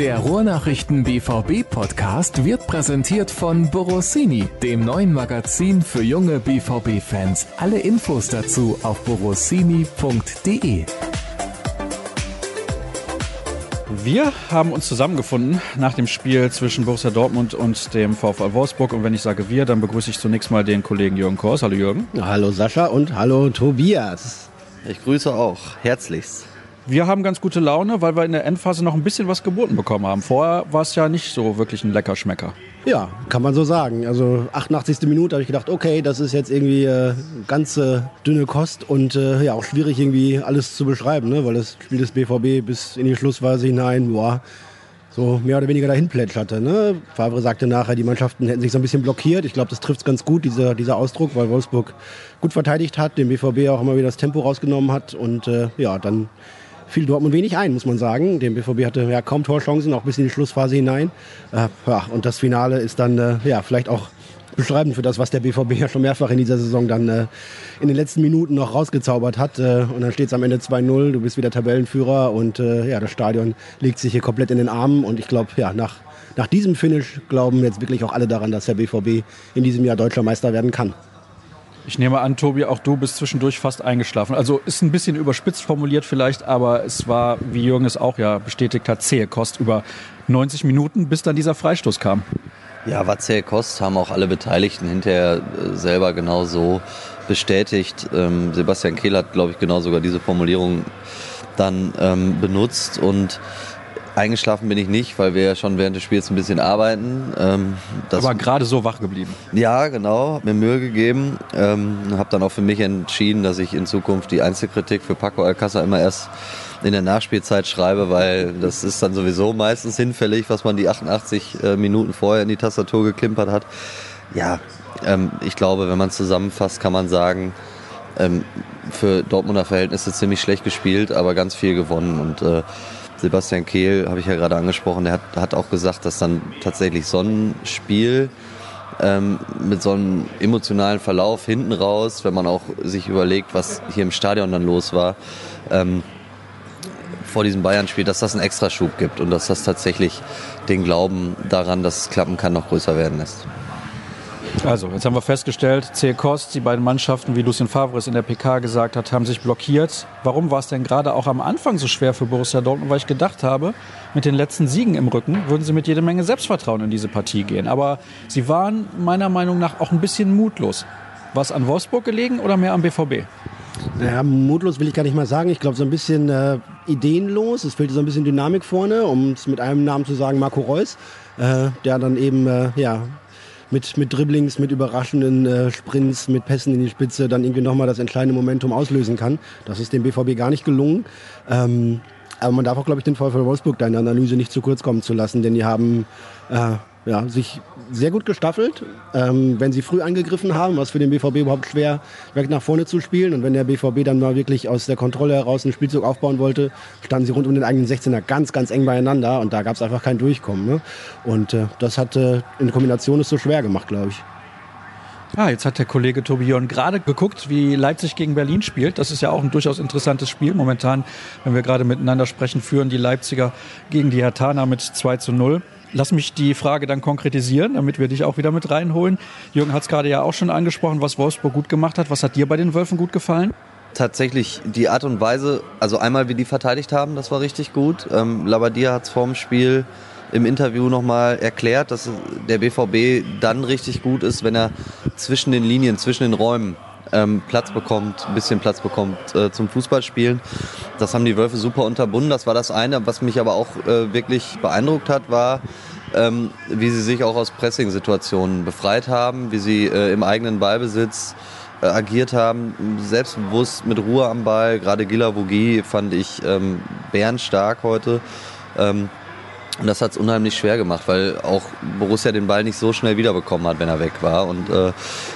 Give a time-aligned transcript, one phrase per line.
[0.00, 7.48] Der Ruhrnachrichten BVB Podcast wird präsentiert von Borossini, dem neuen Magazin für junge BVB Fans.
[7.58, 10.86] Alle Infos dazu auf borossini.de.
[14.02, 18.94] Wir haben uns zusammengefunden nach dem Spiel zwischen Borussia Dortmund und dem VfL Wolfsburg.
[18.94, 21.62] Und wenn ich sage wir, dann begrüße ich zunächst mal den Kollegen Jürgen Kors.
[21.62, 22.08] Hallo Jürgen.
[22.18, 24.48] Hallo Sascha und hallo Tobias.
[24.88, 26.46] Ich grüße auch herzlichst.
[26.86, 29.76] Wir haben ganz gute Laune, weil wir in der Endphase noch ein bisschen was geboten
[29.76, 30.22] bekommen haben.
[30.22, 32.54] Vorher war es ja nicht so wirklich ein lecker Schmecker.
[32.86, 34.06] Ja, kann man so sagen.
[34.06, 35.02] Also 88.
[35.02, 37.12] Minute habe ich gedacht, okay, das ist jetzt irgendwie äh,
[37.46, 41.44] ganz äh, dünne Kost und äh, ja auch schwierig irgendwie alles zu beschreiben, ne?
[41.44, 44.40] weil das Spiel des BVB bis in die Schlussphase hinein, boah,
[45.10, 46.60] so mehr oder weniger dahin plätscherte.
[46.60, 46.96] Ne?
[47.14, 49.44] Favre sagte nachher, die Mannschaften hätten sich so ein bisschen blockiert.
[49.44, 51.94] Ich glaube, das trifft es ganz gut, dieser, dieser Ausdruck, weil Wolfsburg
[52.40, 55.98] gut verteidigt hat, dem BVB auch immer wieder das Tempo rausgenommen hat und äh, ja,
[55.98, 56.30] dann
[56.90, 58.40] fiel Dortmund wenig ein, muss man sagen.
[58.40, 61.10] Der BVB hatte ja kaum Torchancen, auch bis in die Schlussphase hinein.
[61.52, 64.08] Äh, ja, und das Finale ist dann äh, ja, vielleicht auch
[64.56, 67.26] beschreibend für das, was der BVB ja schon mehrfach in dieser Saison dann äh,
[67.80, 69.58] in den letzten Minuten noch rausgezaubert hat.
[69.58, 73.00] Äh, und dann steht es am Ende 2-0, du bist wieder Tabellenführer und äh, ja,
[73.00, 75.04] das Stadion legt sich hier komplett in den Armen.
[75.04, 75.96] Und ich glaube, ja, nach,
[76.36, 79.24] nach diesem Finish glauben jetzt wirklich auch alle daran, dass der BVB
[79.54, 80.94] in diesem Jahr deutscher Meister werden kann.
[81.86, 84.34] Ich nehme an, Tobi, auch du bist zwischendurch fast eingeschlafen.
[84.34, 88.38] Also ist ein bisschen überspitzt formuliert vielleicht, aber es war, wie Jürgen es auch ja
[88.38, 89.82] bestätigt hat, zähe Kost über
[90.28, 92.22] 90 Minuten, bis dann dieser Freistoß kam.
[92.86, 96.80] Ja, war zähe Kost, haben auch alle Beteiligten hinterher äh, selber genau so
[97.28, 98.08] bestätigt.
[98.14, 100.84] Ähm, Sebastian Kehl hat, glaube ich, genau sogar diese Formulierung
[101.56, 103.38] dann ähm, benutzt und
[104.20, 107.32] Eingeschlafen bin ich nicht, weil wir ja schon während des Spiels ein bisschen arbeiten.
[107.38, 107.76] Ähm,
[108.10, 109.34] Aber gerade so wach geblieben.
[109.52, 110.34] Ja, genau.
[110.34, 111.38] Hab mir Mühe gegeben.
[111.54, 115.42] Ähm, habe dann auch für mich entschieden, dass ich in Zukunft die Einzelkritik für Paco
[115.42, 116.28] Alcázar immer erst
[116.82, 121.62] in der Nachspielzeit schreibe, weil das ist dann sowieso meistens hinfällig, was man die 88
[121.62, 123.66] äh, Minuten vorher in die Tastatur geklimpert hat.
[124.34, 124.60] Ja,
[125.04, 127.52] ähm, ich glaube, wenn man zusammenfasst, kann man sagen,
[128.18, 128.44] ähm,
[128.90, 132.62] für Dortmunder Verhältnisse ziemlich schlecht gespielt, aber ganz viel gewonnen und äh,
[133.20, 137.06] Sebastian Kehl, habe ich ja gerade angesprochen, der hat, hat auch gesagt, dass dann tatsächlich
[137.06, 138.30] so ein Spiel
[139.00, 144.02] ähm, mit so einem emotionalen Verlauf hinten raus, wenn man auch sich überlegt, was hier
[144.02, 145.16] im Stadion dann los war,
[145.70, 146.02] ähm,
[147.24, 150.20] vor diesem Bayern-Spiel, dass das einen Extraschub gibt und dass das tatsächlich
[150.68, 153.46] den Glauben daran, dass es klappen kann, noch größer werden lässt.
[154.64, 156.12] Also, jetzt haben wir festgestellt, C.
[156.12, 159.40] Kost, die beiden Mannschaften, wie Lucien Favre es in der PK gesagt hat, haben sich
[159.40, 160.06] blockiert.
[160.22, 162.90] Warum war es denn gerade auch am Anfang so schwer für Borussia Dortmund?
[162.90, 163.72] Weil ich gedacht habe,
[164.12, 167.44] mit den letzten Siegen im Rücken würden sie mit jede Menge Selbstvertrauen in diese Partie
[167.44, 167.68] gehen.
[167.68, 170.84] Aber sie waren meiner Meinung nach auch ein bisschen mutlos.
[171.32, 173.24] War es an Wolfsburg gelegen oder mehr am BVB?
[173.98, 175.48] Naja, mutlos will ich gar nicht mal sagen.
[175.48, 177.64] Ich glaube, so ein bisschen äh, ideenlos.
[177.64, 180.60] Es fehlte so ein bisschen Dynamik vorne, um es mit einem Namen zu sagen, Marco
[180.60, 180.98] Reus,
[181.38, 183.02] äh, der dann eben äh, ja,
[183.70, 187.86] mit, mit Dribblings, mit überraschenden äh, Sprints, mit Pässen in die Spitze dann irgendwie nochmal
[187.86, 189.38] das entscheidende Momentum auslösen kann.
[189.64, 191.04] Das ist dem BVB gar nicht gelungen.
[191.48, 192.00] Ähm,
[192.40, 194.60] aber man darf auch, glaube ich, den VfL Wolfsburg da in der Analyse nicht zu
[194.60, 196.06] kurz kommen zu lassen, denn die haben
[196.48, 198.84] äh, ja, sich sehr gut gestaffelt.
[199.14, 202.00] Ähm, wenn sie früh angegriffen haben, was für den BVB überhaupt schwer
[202.34, 203.32] weg nach vorne zu spielen.
[203.32, 206.70] Und wenn der BVB dann mal wirklich aus der Kontrolle heraus einen Spielzug aufbauen wollte,
[207.04, 209.40] standen sie rund um den eigenen 16er ganz, ganz eng beieinander.
[209.40, 210.66] Und da gab es einfach kein Durchkommen.
[210.66, 210.80] Ne?
[211.24, 214.22] Und äh, das hat äh, in Kombination es so schwer gemacht, glaube ich.
[215.36, 218.98] Ah, jetzt hat der Kollege Tobi Jörn gerade geguckt, wie Leipzig gegen Berlin spielt.
[218.98, 220.54] Das ist ja auch ein durchaus interessantes Spiel.
[220.54, 221.04] Momentan,
[221.44, 223.52] wenn wir gerade miteinander sprechen, führen die Leipziger
[223.90, 225.62] gegen die Hertana mit 2 zu 0.
[225.92, 229.18] Lass mich die Frage dann konkretisieren, damit wir dich auch wieder mit reinholen.
[229.52, 232.10] Jürgen hat es gerade ja auch schon angesprochen, was Wolfsburg gut gemacht hat.
[232.10, 233.52] Was hat dir bei den Wölfen gut gefallen?
[233.94, 238.06] Tatsächlich die Art und Weise, also einmal wie die verteidigt haben, das war richtig gut.
[238.12, 239.84] Ähm, Labadia hat es vorm Spiel
[240.30, 242.08] im Interview nochmal erklärt, dass
[242.48, 244.70] der BVB dann richtig gut ist, wenn er
[245.16, 246.76] zwischen den Linien, zwischen den Räumen
[247.12, 250.40] ähm, Platz bekommt, ein bisschen Platz bekommt äh, zum Fußballspielen.
[250.98, 252.30] Das haben die Wölfe super unterbunden.
[252.30, 253.06] Das war das eine.
[253.06, 255.60] Was mich aber auch äh, wirklich beeindruckt hat, war,
[256.14, 261.34] ähm, wie sie sich auch aus Pressing-Situationen befreit haben, wie sie äh, im eigenen Ballbesitz
[261.82, 264.78] äh, agiert haben, selbstbewusst mit Ruhe am Ball.
[264.78, 266.82] Gerade Gila Vogie fand ich ähm,
[267.12, 268.20] bärenstark heute.
[268.76, 269.08] Ähm,
[269.80, 271.62] und das hat es unheimlich schwer gemacht, weil auch
[271.98, 274.46] Borussia den Ball nicht so schnell wiederbekommen hat, wenn er weg war.
[274.46, 274.92] Und äh,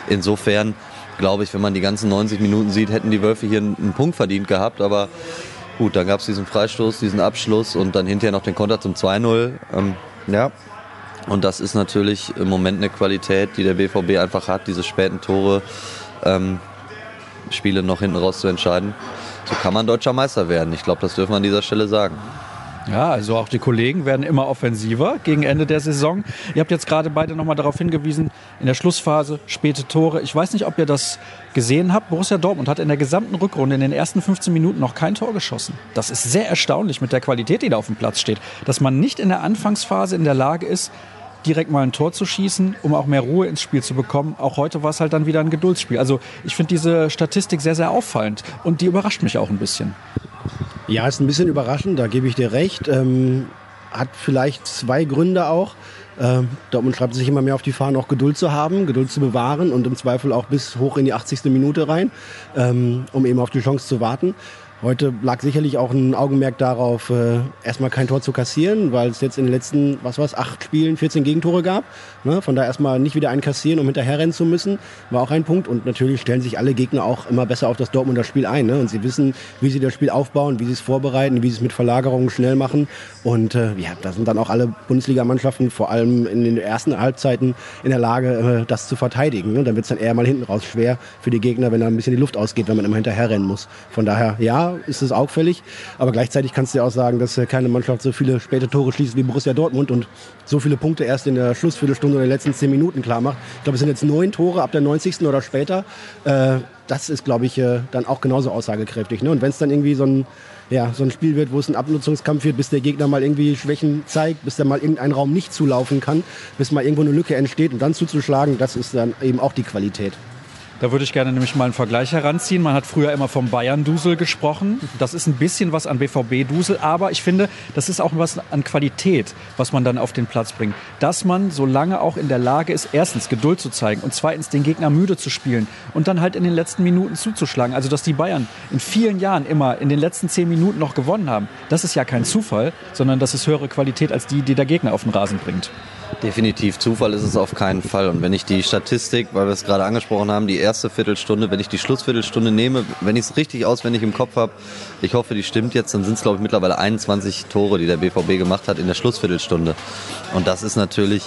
[0.09, 0.75] insofern
[1.19, 4.17] glaube ich, wenn man die ganzen 90 Minuten sieht, hätten die Wölfe hier einen, Punkt
[4.17, 4.81] verdient gehabt.
[4.81, 5.09] Aber
[5.79, 8.95] gut, dann gab es diesen Freistoß, diesen Abschluss und dann hinterher noch den Konter zum
[8.95, 9.53] 2-0.
[9.73, 9.97] Ähm,
[10.27, 10.51] ja,
[11.27, 15.21] und das ist natürlich im Moment eine Qualität, die der BVB einfach hat, diese späten
[15.21, 15.63] Tore,
[16.23, 16.61] ähm,
[17.51, 18.95] Spiele noch hinten raus zu entscheiden.
[19.45, 20.73] So kann man deutscher Meister werden.
[20.73, 22.17] Ich glaube, das dürfen wir an dieser Stelle sagen.
[22.91, 26.23] Ja, also auch die Kollegen werden immer offensiver gegen Ende der Saison.
[26.55, 30.21] Ihr habt jetzt gerade beide nochmal darauf hingewiesen, in der Schlussphase späte Tore.
[30.21, 31.19] Ich weiß nicht, ob ihr das
[31.55, 32.11] gesehen habt.
[32.11, 35.33] Borussia Dortmund hat in der gesamten Rückrunde in den ersten 15 Minuten noch kein Tor
[35.33, 35.75] geschossen.
[35.95, 38.39] Das ist sehr erstaunlich mit der Qualität, die da auf dem Platz steht.
[38.67, 40.93] Dass man nicht in der Anfangsphase in der Lage ist,
[41.47, 44.35] direkt mal ein Tor zu schießen, um auch mehr Ruhe ins Spiel zu bekommen.
[44.39, 45.99] Auch heute war es halt dann wieder ein Geduldsspiel.
[45.99, 49.95] Also ich finde diese Statistik sehr, sehr auffallend und die überrascht mich auch ein bisschen.
[50.87, 52.89] Ja, ist ein bisschen überraschend, da gebe ich dir recht.
[52.89, 53.47] Ähm,
[53.91, 55.75] hat vielleicht zwei Gründe auch.
[56.21, 59.21] Ähm, Dortmund schreibt sich immer mehr auf die Fahnen, auch Geduld zu haben, Geduld zu
[59.21, 61.45] bewahren und im Zweifel auch bis hoch in die 80.
[61.45, 62.11] Minute rein,
[62.57, 64.35] ähm, um eben auf die Chance zu warten.
[64.85, 69.23] Heute lag sicherlich auch ein Augenmerk darauf, äh, erstmal kein Tor zu kassieren, weil es
[69.23, 71.85] jetzt in den letzten, was war's, acht Spielen 14 Gegentore gab.
[72.23, 72.43] Ne?
[72.43, 74.79] Von daher erstmal nicht wieder einkassieren, um hinterherrennen zu müssen,
[75.09, 75.69] war auch ein Punkt.
[75.69, 78.67] Und natürlich stellen sich alle Gegner auch immer besser auf das Dortmunder Spiel ein.
[78.67, 78.79] Ne?
[78.79, 81.63] Und sie wissen, wie sie das Spiel aufbauen, wie sie es vorbereiten, wie sie es
[81.63, 82.87] mit Verlagerungen schnell machen.
[83.23, 87.55] Und äh, ja, da sind dann auch alle Bundesligamannschaften, vor allem in den ersten Halbzeiten,
[87.85, 89.55] in der Lage, äh, das zu verteidigen.
[89.55, 89.65] Ne?
[89.65, 91.97] Dann wird es dann eher mal hinten raus schwer für die Gegner, wenn da ein
[91.97, 93.67] bisschen die Luft ausgeht, wenn man immer hinterherrennen muss.
[93.91, 95.63] Von daher, ja, ist es auffällig.
[95.99, 98.93] Aber gleichzeitig kannst du ja auch sagen, dass äh, keine Mannschaft so viele späte Tore
[98.93, 100.07] schließt wie Borussia Dortmund und
[100.45, 103.37] so viele Punkte erst in der Schlussviertelstunde oder in den letzten zehn Minuten klar macht.
[103.59, 105.23] Ich glaube, es sind jetzt neun Tore ab der 90.
[105.23, 105.85] oder später.
[106.25, 109.23] Äh, das ist, glaube ich, äh, dann auch genauso aussagekräftig.
[109.23, 109.31] Ne?
[109.31, 110.27] Und wenn es dann irgendwie so ein
[110.71, 113.55] ja, so ein Spiel wird, wo es einen Abnutzungskampf wird, bis der Gegner mal irgendwie
[113.57, 116.25] Schwächen zeigt, bis der mal irgendein Raum nicht zulaufen kann,
[116.59, 119.63] bis mal irgendwo eine Lücke entsteht und dann zuzuschlagen, das ist dann eben auch die
[119.63, 120.15] Qualität.
[120.85, 122.61] Da würde ich gerne nämlich mal einen Vergleich heranziehen.
[122.61, 124.87] Man hat früher immer vom Bayern-Dusel gesprochen.
[124.99, 128.65] Das ist ein bisschen was an BVB-Dusel, aber ich finde, das ist auch was an
[128.65, 130.75] Qualität, was man dann auf den Platz bringt.
[131.01, 134.51] Dass man so lange auch in der Lage ist, erstens Geduld zu zeigen und zweitens
[134.51, 137.75] den Gegner müde zu spielen und dann halt in den letzten Minuten zuzuschlagen.
[137.75, 141.31] Also, dass die Bayern in vielen Jahren immer in den letzten zehn Minuten noch gewonnen
[141.31, 144.67] haben, das ist ja kein Zufall, sondern das ist höhere Qualität als die, die der
[144.67, 145.71] Gegner auf den Rasen bringt.
[146.23, 146.79] Definitiv.
[146.79, 148.09] Zufall ist es auf keinen Fall.
[148.09, 151.61] Und wenn ich die Statistik, weil wir es gerade angesprochen haben, die erste Viertelstunde, wenn
[151.61, 154.53] ich die Schlussviertelstunde nehme, wenn ich es richtig auswendig im Kopf habe,
[155.03, 157.97] ich hoffe, die stimmt jetzt, dann sind es, glaube ich, mittlerweile 21 Tore, die der
[157.97, 159.75] BVB gemacht hat in der Schlussviertelstunde.
[160.35, 161.25] Und das ist natürlich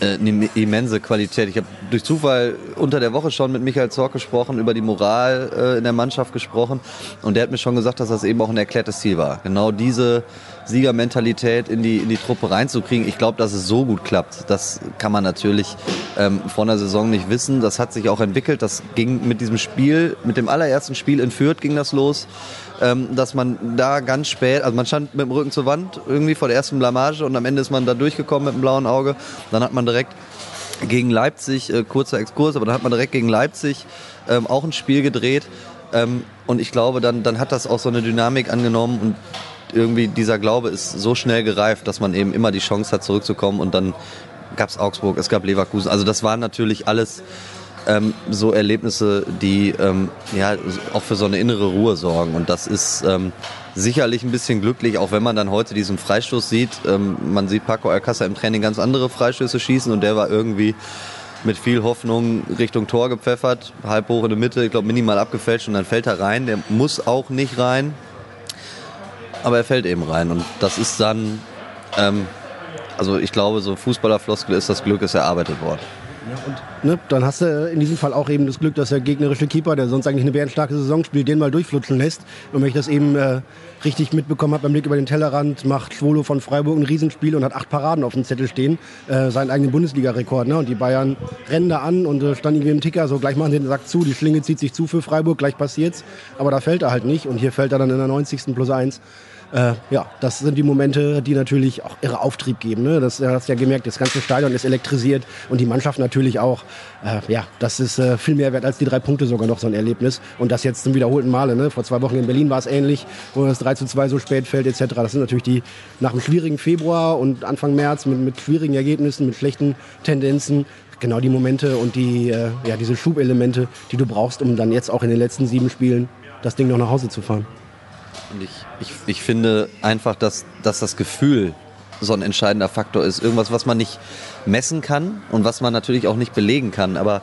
[0.00, 1.48] eine immense Qualität.
[1.48, 5.50] Ich habe durch Zufall unter der Woche schon mit Michael Zorc gesprochen, über die Moral
[5.56, 6.80] äh, in der Mannschaft gesprochen
[7.22, 9.40] und der hat mir schon gesagt, dass das eben auch ein erklärtes Ziel war.
[9.42, 10.24] Genau diese
[10.64, 13.06] Siegermentalität in die, in die Truppe reinzukriegen.
[13.06, 15.76] Ich glaube, dass es so gut klappt, das kann man natürlich
[16.16, 17.60] ähm, vor einer Saison nicht wissen.
[17.60, 18.62] Das hat sich auch entwickelt.
[18.62, 22.26] Das ging mit diesem Spiel, mit dem allerersten Spiel in Fürth ging das los
[22.80, 26.34] ähm, dass man da ganz spät, also man stand mit dem Rücken zur Wand irgendwie
[26.34, 29.16] vor der ersten Blamage und am Ende ist man da durchgekommen mit dem blauen Auge.
[29.50, 30.14] Dann hat man direkt
[30.88, 33.84] gegen Leipzig, äh, kurzer Exkurs, aber dann hat man direkt gegen Leipzig
[34.28, 35.46] ähm, auch ein Spiel gedreht.
[35.92, 39.16] Ähm, und ich glaube, dann, dann hat das auch so eine Dynamik angenommen und
[39.72, 43.60] irgendwie dieser Glaube ist so schnell gereift, dass man eben immer die Chance hat, zurückzukommen.
[43.60, 43.94] Und dann
[44.56, 45.90] gab es Augsburg, es gab Leverkusen.
[45.90, 47.22] Also das waren natürlich alles
[47.86, 50.56] ähm, so Erlebnisse, die ähm, ja
[50.92, 52.34] auch für so eine innere Ruhe sorgen.
[52.34, 53.32] Und das ist ähm,
[53.74, 56.70] sicherlich ein bisschen glücklich, auch wenn man dann heute diesen Freistoß sieht.
[56.86, 60.74] Ähm, man sieht Paco Alcázar im Training ganz andere Freistöße schießen und der war irgendwie
[61.44, 65.68] mit viel Hoffnung Richtung Tor gepfeffert, halb hoch in der Mitte, ich glaube minimal abgefälscht
[65.68, 66.46] und dann fällt er rein.
[66.46, 67.94] Der muss auch nicht rein,
[69.42, 71.40] aber er fällt eben rein und das ist dann,
[71.96, 72.26] ähm,
[72.98, 75.80] also ich glaube, so Fußballerfloskel ist das Glück ist erarbeitet worden.
[76.28, 79.00] Ja, und ne, dann hast du in diesem Fall auch eben das Glück, dass der
[79.00, 82.22] gegnerische Keeper, der sonst eigentlich eine bärenstarke Saison spielt, den mal durchflutschen lässt.
[82.52, 83.40] Und wenn ich das eben äh,
[83.84, 87.44] richtig mitbekommen habe beim Blick über den Tellerrand, macht Schwolo von Freiburg ein Riesenspiel und
[87.44, 90.46] hat acht Paraden auf dem Zettel stehen, äh, seinen eigenen Bundesliga-Rekord.
[90.46, 90.58] Ne?
[90.58, 91.16] Und die Bayern
[91.48, 93.88] rennen da an und äh, standen irgendwie im Ticker, so gleich machen sie den Sack
[93.88, 96.04] zu, die Schlinge zieht sich zu für Freiburg, gleich passiert's.
[96.38, 98.54] Aber da fällt er halt nicht und hier fällt er dann in der 90.
[98.54, 99.00] plus 1
[99.52, 102.82] äh, ja, das sind die Momente, die natürlich auch irre Auftrieb geben.
[102.82, 103.00] Ne?
[103.00, 106.62] Das hast ja gemerkt, das ganze Stadion ist elektrisiert und die Mannschaft natürlich auch.
[107.04, 109.66] Äh, ja, das ist äh, viel mehr wert als die drei Punkte sogar noch so
[109.66, 110.20] ein Erlebnis.
[110.38, 111.56] Und das jetzt zum wiederholten Male.
[111.56, 111.70] Ne?
[111.70, 114.46] Vor zwei Wochen in Berlin war es ähnlich, wo das 3 zu 2 so spät
[114.46, 114.94] fällt etc.
[114.94, 115.62] Das sind natürlich die
[115.98, 120.66] nach einem schwierigen Februar und Anfang März mit, mit schwierigen Ergebnissen, mit schlechten Tendenzen
[121.00, 124.90] genau die Momente und die, äh, ja, diese Schubelemente, die du brauchst, um dann jetzt
[124.90, 126.08] auch in den letzten sieben Spielen
[126.42, 127.46] das Ding noch nach Hause zu fahren.
[128.32, 131.54] Und ich, ich, ich finde einfach, dass, dass das Gefühl
[132.00, 133.22] so ein entscheidender Faktor ist.
[133.22, 133.98] Irgendwas, was man nicht
[134.46, 136.96] messen kann und was man natürlich auch nicht belegen kann.
[136.96, 137.22] Aber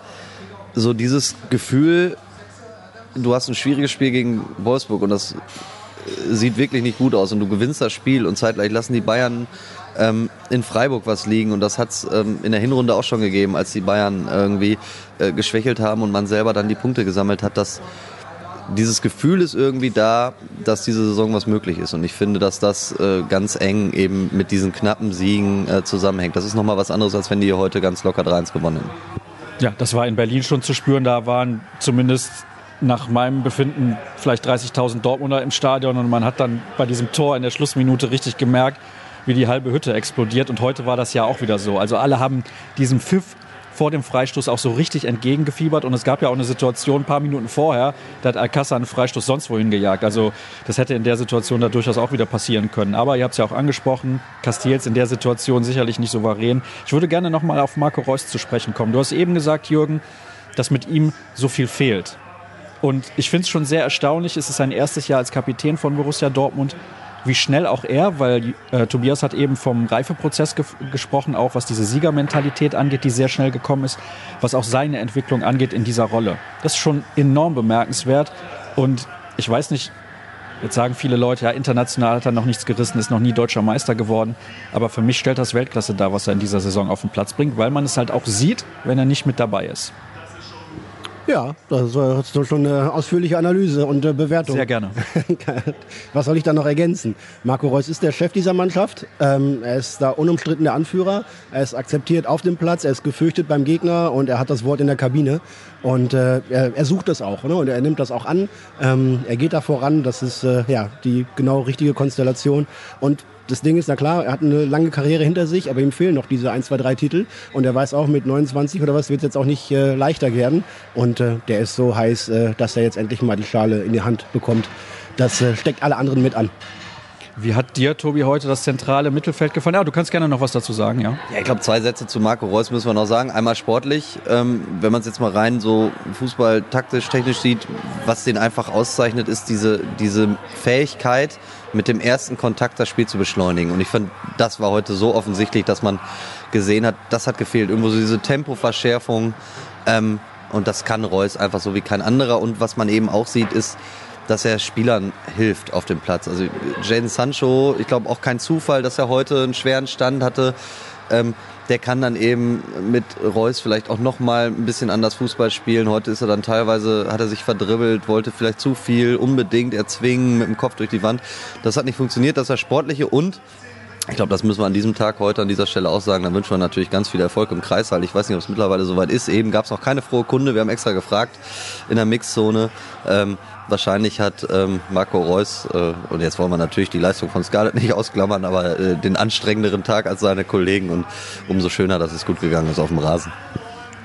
[0.76, 2.18] so dieses Gefühl,
[3.16, 5.36] du hast ein schwieriges Spiel gegen Wolfsburg und das
[6.30, 9.48] sieht wirklich nicht gut aus und du gewinnst das Spiel und zeitgleich lassen die Bayern
[9.98, 13.20] ähm, in Freiburg was liegen und das hat es ähm, in der Hinrunde auch schon
[13.20, 14.78] gegeben, als die Bayern irgendwie
[15.20, 17.58] äh, geschwächelt haben und man selber dann die Punkte gesammelt hat.
[17.58, 17.82] Das,
[18.76, 20.34] dieses Gefühl ist irgendwie da,
[20.64, 21.94] dass diese Saison was möglich ist.
[21.94, 26.36] Und ich finde, dass das äh, ganz eng eben mit diesen knappen Siegen äh, zusammenhängt.
[26.36, 28.90] Das ist nochmal was anderes, als wenn die heute ganz locker 3-1 gewonnen hätten.
[29.60, 31.04] Ja, das war in Berlin schon zu spüren.
[31.04, 32.32] Da waren zumindest
[32.82, 37.36] nach meinem Befinden vielleicht 30.000 Dortmunder im Stadion und man hat dann bei diesem Tor
[37.36, 38.80] in der Schlussminute richtig gemerkt,
[39.26, 40.50] wie die halbe Hütte explodiert.
[40.50, 41.80] Und heute war das ja auch wieder so.
[41.80, 42.44] Also alle haben
[42.78, 43.36] diesem Pfiff
[43.78, 45.86] vor dem Freistoß auch so richtig entgegengefiebert.
[45.86, 47.94] Und es gab ja auch eine Situation ein paar Minuten vorher,
[48.24, 50.04] da hat Alcázar einen Freistoß sonst wohin gejagt.
[50.04, 50.34] Also
[50.66, 52.96] das hätte in der Situation da durchaus auch wieder passieren können.
[52.96, 56.64] Aber ihr habt es ja auch angesprochen, Castells in der Situation sicherlich nicht souverän.
[56.88, 58.94] Ich würde gerne nochmal auf Marco Reus zu sprechen kommen.
[58.94, 60.02] Du hast eben gesagt, Jürgen,
[60.56, 62.18] dass mit ihm so viel fehlt.
[62.82, 64.38] Und ich finde es schon sehr erstaunlich.
[64.38, 66.76] Es ist sein erstes Jahr als Kapitän von Borussia Dortmund
[67.26, 71.66] wie schnell auch er, weil äh, Tobias hat eben vom Reifeprozess ge gesprochen, auch was
[71.66, 74.00] diese Siegermentalität angeht, die sehr schnell gekommen ist,
[74.42, 76.38] was auch seine Entwicklung angeht in dieser Rolle.
[76.64, 78.32] Das ist schon enorm bemerkenswert
[78.76, 79.08] und
[79.38, 79.92] ich weiß nicht,
[80.64, 83.62] Jetzt sagen viele Leute, ja, international hat er noch nichts gerissen, ist noch nie deutscher
[83.62, 84.36] Meister geworden.
[84.74, 87.34] Aber für mich stellt das Weltklasse dar, was er in dieser Saison auf den Platz
[87.34, 89.94] bringt, weil man es halt auch sieht, wenn er nicht mit dabei ist.
[91.28, 94.56] Ja, das ist doch schon eine ausführliche Analyse und äh, Bewertung.
[94.56, 94.92] Sehr gerne.
[96.14, 97.16] Was soll ich da noch ergänzen?
[97.44, 99.06] Marco Reus ist der Chef dieser Mannschaft.
[99.20, 101.26] Ähm, er ist da unumstritten der Anführer.
[101.52, 104.64] Er ist akzeptiert auf dem Platz, er ist gefürchtet beim Gegner und er hat das
[104.64, 105.42] Wort in der Kabine.
[105.84, 107.56] Und äh, er, sucht das auch ne?
[107.56, 108.48] und er nimmt das auch an.
[108.82, 110.04] Ähm, er geht da voran.
[110.04, 112.68] Das ist äh, ja die genau richtige Konstellation.
[113.02, 115.92] Und das Ding ist, na klar, er hat eine lange Karriere hinter sich, aber ihm
[115.92, 117.26] fehlen noch diese 1, 2, 3 Titel.
[117.54, 120.34] Und er weiß auch, mit 29 oder was wird es jetzt auch nicht äh, leichter
[120.34, 120.64] werden.
[120.96, 123.94] Und äh, der ist so heiß, äh, dass er jetzt endlich mal die Schale in
[123.94, 124.70] die Hand bekommt.
[125.16, 126.50] Das äh, steckt alle anderen mit an.
[127.40, 129.76] Wie hat dir, Tobi, heute das zentrale Mittelfeld gefallen?
[129.76, 131.20] Ja, du kannst gerne noch was dazu sagen, ja.
[131.32, 133.30] Ja, ich glaube, zwei Sätze zu Marco Reus müssen wir noch sagen.
[133.30, 137.68] Einmal sportlich, ähm, wenn man es jetzt mal rein so Fußball taktisch, technisch sieht,
[138.08, 141.38] was den einfach auszeichnet, ist diese, diese Fähigkeit,
[141.74, 143.72] mit dem ersten Kontakt das Spiel zu beschleunigen.
[143.72, 146.00] Und ich fand, das war heute so offensichtlich, dass man
[146.52, 147.70] gesehen hat, das hat gefehlt.
[147.70, 149.36] Irgendwo so diese Tempoverschärfung.
[149.86, 150.20] Ähm,
[150.52, 152.42] und das kann Reus einfach so wie kein anderer.
[152.42, 153.78] Und was man eben auch sieht, ist,
[154.28, 156.28] dass er Spielern hilft auf dem Platz.
[156.28, 156.46] Also
[156.84, 160.54] Jaden Sancho, ich glaube auch kein Zufall, dass er heute einen schweren Stand hatte.
[161.10, 161.34] Ähm,
[161.70, 165.90] der kann dann eben mit Reus vielleicht auch noch mal ein bisschen anders Fußball spielen.
[165.90, 170.38] Heute ist er dann teilweise, hat er sich verdribbelt, wollte vielleicht zu viel unbedingt erzwingen
[170.38, 171.22] mit dem Kopf durch die Wand.
[171.64, 173.42] Das hat nicht funktioniert, das war sportliche und
[174.10, 176.24] ich glaube, das müssen wir an diesem Tag heute an dieser Stelle auch sagen.
[176.24, 178.04] Dann wünschen wir natürlich ganz viel Erfolg im Kreissaal.
[178.04, 179.28] Ich weiß nicht, ob es mittlerweile soweit ist.
[179.28, 180.54] Eben gab es noch keine frohe Kunde.
[180.54, 181.38] Wir haben extra gefragt
[181.90, 182.70] in der Mixzone.
[183.06, 183.38] Ähm,
[183.68, 187.76] wahrscheinlich hat ähm, Marco Reus, äh, und jetzt wollen wir natürlich die Leistung von Scarlett
[187.76, 191.06] nicht ausklammern, aber äh, den anstrengenderen Tag als seine Kollegen und
[191.50, 193.34] umso schöner, dass es gut gegangen ist auf dem Rasen.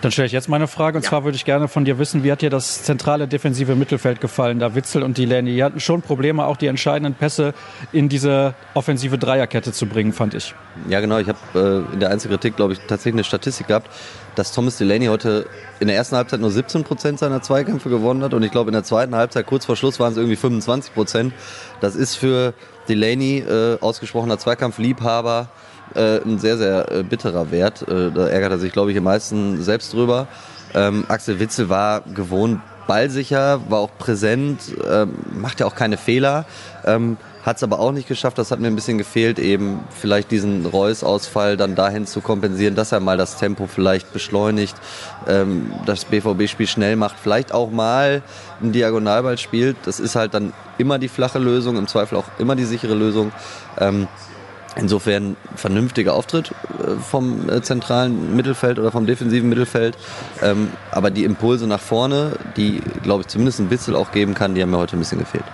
[0.02, 1.10] Dann stelle ich jetzt meine Frage und ja.
[1.10, 4.58] zwar würde ich gerne von dir wissen, wie hat dir das zentrale defensive Mittelfeld gefallen,
[4.58, 5.54] da Witzel und Delaney?
[5.54, 7.54] Die hatten schon Probleme, auch die entscheidenden Pässe
[7.92, 10.56] in diese offensive Dreierkette zu bringen, fand ich.
[10.88, 11.18] Ja, genau.
[11.18, 13.88] Ich habe äh, in der Einzelkritik, glaube ich, tatsächlich eine Statistik gehabt,
[14.34, 15.46] dass Thomas Delaney heute
[15.78, 18.74] in der ersten Halbzeit nur 17 Prozent seiner Zweikämpfe gewonnen hat und ich glaube in
[18.74, 21.32] der zweiten Halbzeit kurz vor Schluss waren es irgendwie 25 Prozent.
[21.80, 22.54] Das ist für
[22.88, 25.48] Delaney, äh, ausgesprochener Zweikampfliebhaber,
[25.94, 27.82] äh, ein sehr, sehr äh, bitterer Wert.
[27.88, 30.28] Äh, da ärgert er sich, glaube ich, am meisten selbst drüber.
[30.74, 36.44] Ähm, Axel Witzel war gewohnt ballsicher, war auch präsent, ähm, macht ja auch keine Fehler.
[36.84, 40.30] Ähm, hat es aber auch nicht geschafft, das hat mir ein bisschen gefehlt, eben vielleicht
[40.30, 44.76] diesen Reus-Ausfall dann dahin zu kompensieren, dass er mal das Tempo vielleicht beschleunigt,
[45.26, 48.22] ähm, das BVB-Spiel schnell macht, vielleicht auch mal
[48.60, 49.76] einen Diagonalball spielt.
[49.86, 53.32] Das ist halt dann immer die flache Lösung, im Zweifel auch immer die sichere Lösung.
[53.78, 54.06] Ähm,
[54.76, 59.96] Insofern vernünftiger Auftritt äh, vom äh, zentralen Mittelfeld oder vom defensiven Mittelfeld.
[60.42, 64.54] Ähm, aber die Impulse nach vorne, die, glaube ich, zumindest ein bisschen auch geben kann,
[64.54, 65.44] die haben mir heute ein bisschen gefehlt.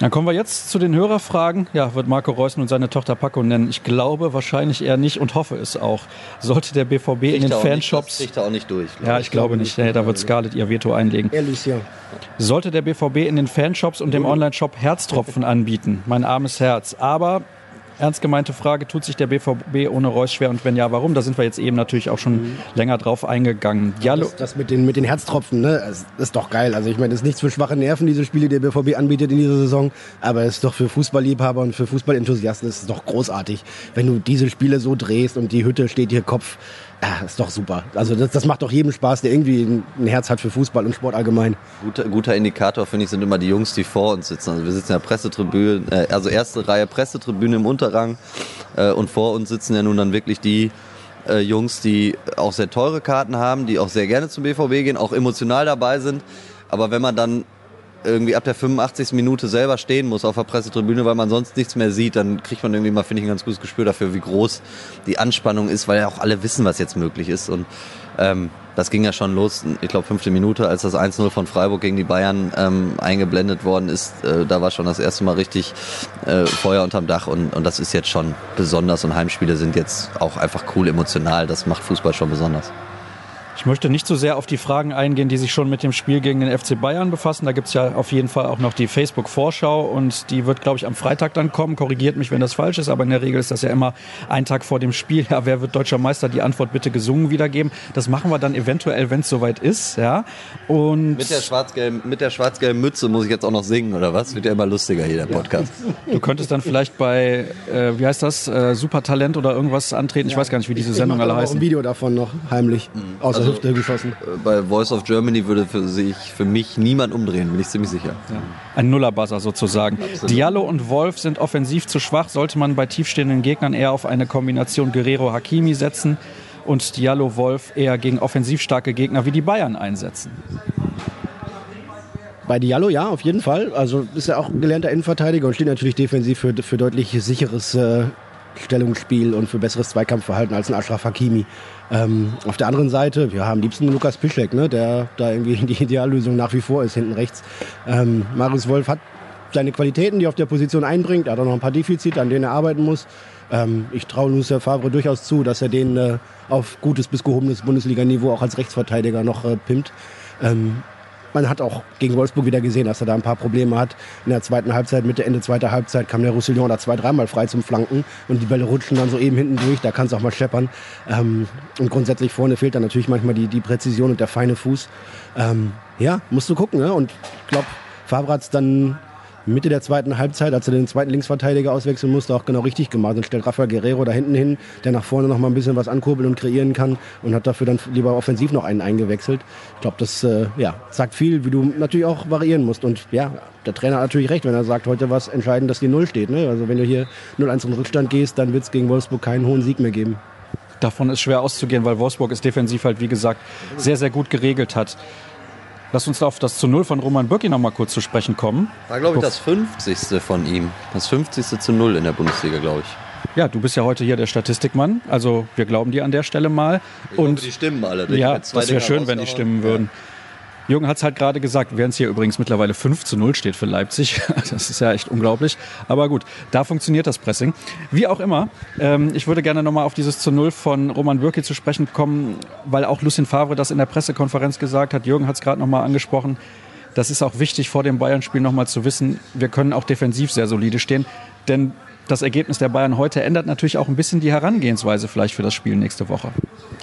[0.00, 1.68] Dann kommen wir jetzt zu den Hörerfragen.
[1.74, 3.68] Ja, wird Marco Reus nun seine Tochter Paco nennen?
[3.68, 6.04] Ich glaube wahrscheinlich eher nicht und hoffe es auch.
[6.38, 8.18] Sollte der BVB in den Fanshops.
[8.18, 8.88] Nicht, das auch nicht durch.
[9.04, 9.76] Ja, ich, ich glaube nicht.
[9.76, 9.94] nicht.
[9.94, 11.30] Da wird Scarlett ihr Veto einlegen.
[11.34, 11.76] Ehrlich, ja.
[12.38, 16.02] Sollte der BVB in den Fanshops und dem Online-Shop Herztropfen anbieten?
[16.06, 16.96] Mein armes Herz.
[16.98, 17.42] Aber
[18.00, 21.14] ernst gemeinte Frage, tut sich der BVB ohne Reus schwer und wenn ja, warum?
[21.14, 22.56] Da sind wir jetzt eben natürlich auch schon mhm.
[22.74, 23.94] länger drauf eingegangen.
[24.00, 26.74] Ja, das, das, mit, den, mit den Herztropfen, ne, das ist doch geil.
[26.74, 29.30] Also ich meine, das ist nichts für schwache Nerven, diese Spiele, die der BVB anbietet
[29.30, 33.04] in dieser Saison, aber es ist doch für Fußballliebhaber und für Fußballenthusiasten ist es doch
[33.04, 33.62] großartig,
[33.94, 36.58] wenn du diese Spiele so drehst und die Hütte steht hier Kopf
[37.02, 37.84] ja, ist doch super.
[37.94, 40.94] Also das, das macht doch jedem Spaß, der irgendwie ein Herz hat für Fußball und
[40.94, 41.56] Sport allgemein.
[41.82, 44.50] Guter, guter Indikator, finde ich, sind immer die Jungs, die vor uns sitzen.
[44.50, 48.18] Also wir sitzen ja Pressetribüne, äh, also erste Reihe Pressetribüne im Unterrang
[48.76, 50.70] äh, und vor uns sitzen ja nun dann wirklich die
[51.26, 54.96] äh, Jungs, die auch sehr teure Karten haben, die auch sehr gerne zum BVB gehen,
[54.96, 56.22] auch emotional dabei sind.
[56.68, 57.44] Aber wenn man dann
[58.04, 59.12] irgendwie ab der 85.
[59.12, 62.62] Minute selber stehen muss auf der Pressetribüne, weil man sonst nichts mehr sieht, dann kriegt
[62.62, 64.62] man irgendwie mal, finde ich, ein ganz gutes Gespür dafür, wie groß
[65.06, 67.48] die Anspannung ist, weil ja auch alle wissen, was jetzt möglich ist.
[67.48, 67.66] Und
[68.18, 71.80] ähm, das ging ja schon los, ich glaube fünfte Minute, als das 1-0 von Freiburg
[71.80, 74.24] gegen die Bayern ähm, eingeblendet worden ist.
[74.24, 75.74] Äh, da war schon das erste Mal richtig
[76.24, 80.10] äh, Feuer unterm Dach und, und das ist jetzt schon besonders und Heimspiele sind jetzt
[80.20, 81.46] auch einfach cool emotional.
[81.46, 82.72] Das macht Fußball schon besonders.
[83.60, 86.22] Ich möchte nicht so sehr auf die Fragen eingehen, die sich schon mit dem Spiel
[86.22, 87.44] gegen den FC Bayern befassen.
[87.44, 90.78] Da gibt es ja auf jeden Fall auch noch die Facebook-Vorschau und die wird, glaube
[90.78, 91.76] ich, am Freitag dann kommen.
[91.76, 93.92] Korrigiert mich, wenn das falsch ist, aber in der Regel ist das ja immer
[94.30, 95.26] ein Tag vor dem Spiel.
[95.28, 96.30] Ja, wer wird deutscher Meister?
[96.30, 97.70] Die Antwort bitte gesungen wiedergeben.
[97.92, 99.98] Das machen wir dann eventuell, wenn es soweit ist.
[99.98, 100.24] Ja.
[100.66, 102.00] Und mit der schwarz-gelben
[102.30, 104.34] schwarz Mütze muss ich jetzt auch noch singen, oder was?
[104.34, 105.70] Wird ja immer lustiger hier, der Podcast.
[106.06, 106.14] Ja.
[106.14, 110.28] Du könntest dann vielleicht bei, äh, wie heißt das, äh, Supertalent oder irgendwas antreten.
[110.28, 111.58] Ich ja, weiß gar nicht, wie diese Sendung alle heißen.
[111.58, 112.88] ein Video davon noch heimlich.
[112.94, 113.20] Mhm.
[113.20, 114.12] Außer also, Hüfte geschossen.
[114.20, 117.90] Äh, bei Voice of Germany würde für sich für mich niemand umdrehen, bin ich ziemlich
[117.90, 118.14] sicher.
[118.30, 118.42] Ja.
[118.76, 119.98] Ein Nullerbuzzer sozusagen.
[120.02, 120.30] Absolut.
[120.30, 122.28] Diallo und Wolf sind offensiv zu schwach.
[122.28, 126.16] Sollte man bei tiefstehenden Gegnern eher auf eine Kombination Guerrero-Hakimi setzen
[126.66, 130.30] und Diallo-Wolf eher gegen offensiv starke Gegner wie die Bayern einsetzen?
[132.46, 133.72] Bei Diallo ja, auf jeden Fall.
[133.74, 137.74] Also ist er auch ein gelernter Innenverteidiger und steht natürlich defensiv für, für deutlich sicheres
[137.76, 138.06] äh,
[138.56, 141.46] Stellungsspiel und für besseres Zweikampfverhalten als ein Ashraf Hakimi.
[141.90, 145.56] Ähm, auf der anderen Seite, wir haben am liebsten Lukas Pischek, ne, der da irgendwie
[145.56, 147.42] die Ideallösung nach wie vor ist, hinten rechts.
[147.86, 148.98] Ähm, Marius Wolf hat
[149.52, 151.26] seine Qualitäten, die er auf der Position einbringt.
[151.26, 153.06] Er hat auch noch ein paar Defizite, an denen er arbeiten muss.
[153.50, 157.62] Ähm, ich traue Lucia Favre durchaus zu, dass er den äh, auf gutes bis gehobenes
[157.62, 159.92] Bundesliga-Niveau auch als Rechtsverteidiger noch äh, pimmt.
[160.42, 160.82] Ähm,
[161.32, 163.96] man hat auch gegen Wolfsburg wieder gesehen, dass er da ein paar Probleme hat.
[164.26, 167.46] In der zweiten Halbzeit, Mitte, Ende zweiter Halbzeit kam der Roussillon da zwei, dreimal frei
[167.46, 170.20] zum Flanken und die Bälle rutschen dann so eben hinten durch, da kann es auch
[170.20, 170.68] mal scheppern.
[171.08, 174.88] Ähm, und grundsätzlich vorne fehlt dann natürlich manchmal die, die Präzision und der feine Fuß.
[175.36, 176.80] Ähm, ja, musst du gucken.
[176.80, 176.92] Ne?
[176.92, 177.66] Und ich glaube,
[178.06, 178.98] Favre hat es dann
[179.50, 183.16] Mitte der zweiten Halbzeit, als er den zweiten Linksverteidiger auswechseln musste, auch genau richtig gemacht
[183.16, 185.88] und stellt Rafael Guerrero da hinten hin, der nach vorne noch mal ein bisschen was
[185.88, 189.40] ankurbeln und kreieren kann und hat dafür dann lieber offensiv noch einen eingewechselt.
[189.76, 192.84] Ich glaube, das äh, ja, sagt viel, wie du natürlich auch variieren musst.
[192.84, 193.32] Und ja,
[193.66, 196.30] der Trainer hat natürlich recht, wenn er sagt, heute was entscheidend, dass die Null steht.
[196.30, 196.48] Ne?
[196.48, 197.06] Also wenn du hier
[197.38, 200.16] 0-1 in Rückstand gehst, dann wird es gegen Wolfsburg keinen hohen Sieg mehr geben.
[200.80, 203.40] Davon ist schwer auszugehen, weil Wolfsburg es defensiv halt, wie gesagt,
[203.76, 204.96] sehr, sehr gut geregelt hat.
[205.92, 208.70] Lass uns auf das zu Null von Roman Bürki noch mal kurz zu sprechen kommen.
[208.88, 210.22] War, glaube ich, das 50.
[210.22, 210.70] von ihm.
[210.92, 211.58] Das 50.
[211.58, 213.36] zu Null in der Bundesliga, glaube ich.
[213.36, 215.00] Ja, du bist ja heute hier der Statistikmann.
[215.08, 216.80] Also wir glauben dir an der Stelle mal.
[217.12, 218.06] Ich und hoffe, die stimmen alle.
[218.16, 219.90] Ja, das wäre schön, wenn die stimmen würden.
[219.92, 220.09] Ja.
[220.70, 223.56] Jürgen hat es halt gerade gesagt, während es hier übrigens mittlerweile 5 zu 0 steht
[223.56, 224.22] für Leipzig.
[224.50, 225.56] Das ist ja echt unglaublich.
[225.86, 227.54] Aber gut, da funktioniert das Pressing.
[227.90, 231.42] Wie auch immer, ähm, ich würde gerne nochmal auf dieses zu 0 von Roman Bürki
[231.42, 235.06] zu sprechen kommen, weil auch Lucien Favre das in der Pressekonferenz gesagt hat.
[235.06, 236.36] Jürgen hat es gerade nochmal angesprochen.
[236.94, 240.46] Das ist auch wichtig vor dem Bayern-Spiel nochmal zu wissen, wir können auch defensiv sehr
[240.46, 241.06] solide stehen.
[241.48, 241.72] Denn
[242.08, 245.54] das Ergebnis der Bayern heute ändert natürlich auch ein bisschen die Herangehensweise vielleicht für das
[245.54, 246.32] Spiel nächste Woche.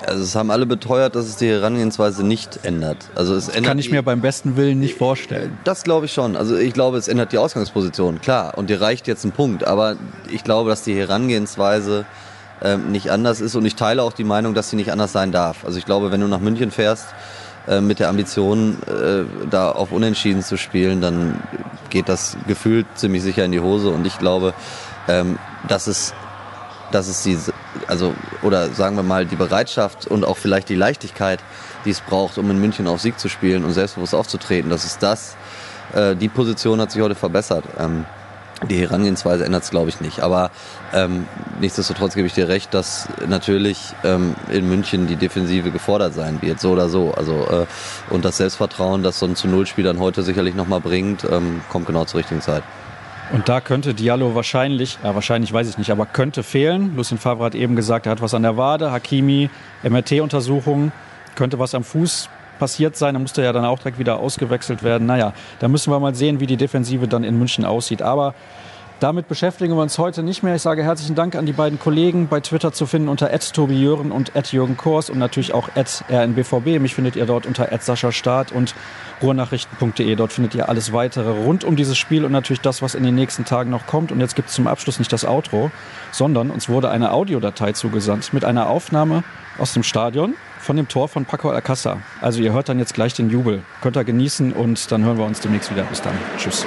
[0.06, 3.10] Also es haben alle beteuert, dass es die Herangehensweise nicht ändert.
[3.16, 5.58] Also es ändert kann ich mir beim besten Willen nicht vorstellen.
[5.64, 6.36] Das glaube ich schon.
[6.38, 8.58] Also ich glaube, es ändert die Ausgangsposition, klar.
[8.58, 9.66] Und dir reicht jetzt ein Punkt.
[9.66, 9.98] Aber
[10.32, 12.06] ich glaube, dass die Herangehensweise
[12.62, 13.56] ähm, nicht anders ist.
[13.56, 15.66] Und ich teile auch die Meinung, dass sie nicht anders sein darf.
[15.66, 17.08] Also ich glaube, wenn du nach München fährst,
[17.68, 21.42] äh, mit der Ambition, äh, da auf Unentschieden zu spielen, dann
[21.90, 23.90] geht das gefühlt ziemlich sicher in die Hose.
[23.90, 24.54] Und ich glaube,
[25.08, 26.14] ähm, dass es
[26.92, 27.38] dass es die,
[27.88, 31.40] also, oder sagen wir mal, die Bereitschaft und auch vielleicht die Leichtigkeit,
[31.86, 35.04] die es braucht, um in München auf Sieg zu spielen und selbstbewusst aufzutreten, das ist
[35.04, 35.36] das,
[35.94, 37.66] äh, die Position hat sich heute verbessert.
[37.78, 38.06] Ähm,
[38.70, 40.22] die Herangehensweise ändert es, glaube ich, nicht.
[40.22, 40.50] Aber
[40.92, 41.28] ähm,
[41.60, 46.60] nichtsdestotrotz gebe ich dir recht, dass natürlich ähm, in München die Defensive gefordert sein wird,
[46.60, 47.14] so oder so.
[47.16, 47.66] Also äh,
[48.12, 51.62] und das Selbstvertrauen, das so ein zu Null Spiel dann heute sicherlich nochmal bringt, ähm,
[51.70, 52.64] kommt genau zur richtigen Zeit.
[53.34, 56.96] Und da könnte Diallo wahrscheinlich, ja wahrscheinlich weiß ich nicht, aber könnte fehlen.
[56.96, 59.50] Lucien Favre hat eben gesagt, er hat was an der Wade, Hakimi,
[59.84, 60.92] MRT-Untersuchung,
[61.36, 63.16] könnte was am Fuß passiert sein.
[63.16, 65.06] Da musste ja dann auch direkt wieder ausgewechselt werden.
[65.06, 68.02] Naja, da müssen wir mal sehen, wie die Defensive dann in München aussieht.
[68.02, 68.34] Aber
[69.00, 70.56] damit beschäftigen wir uns heute nicht mehr.
[70.56, 72.28] Ich sage herzlichen Dank an die beiden Kollegen.
[72.28, 76.80] Bei Twitter zu finden unter Tobi Jören und Jürgen Kors und natürlich auch rnbvb.
[76.80, 78.76] Mich findet ihr dort unter Sascha Staat und
[79.22, 80.16] ruhrnachrichten.de.
[80.16, 83.16] Dort findet ihr alles weitere rund um dieses Spiel und natürlich das, was in den
[83.16, 84.12] nächsten Tagen noch kommt.
[84.12, 85.72] Und jetzt gibt es zum Abschluss nicht das Outro,
[86.12, 89.24] sondern uns wurde eine Audiodatei zugesandt mit einer Aufnahme
[89.58, 92.00] aus dem Stadion von dem Tor von Paco Alcázar.
[92.22, 93.64] Also ihr hört dann jetzt gleich den Jubel.
[93.82, 95.84] Könnt ihr genießen und dann hören wir uns demnächst wieder.
[95.84, 96.14] Bis dann.
[96.38, 96.66] Tschüss.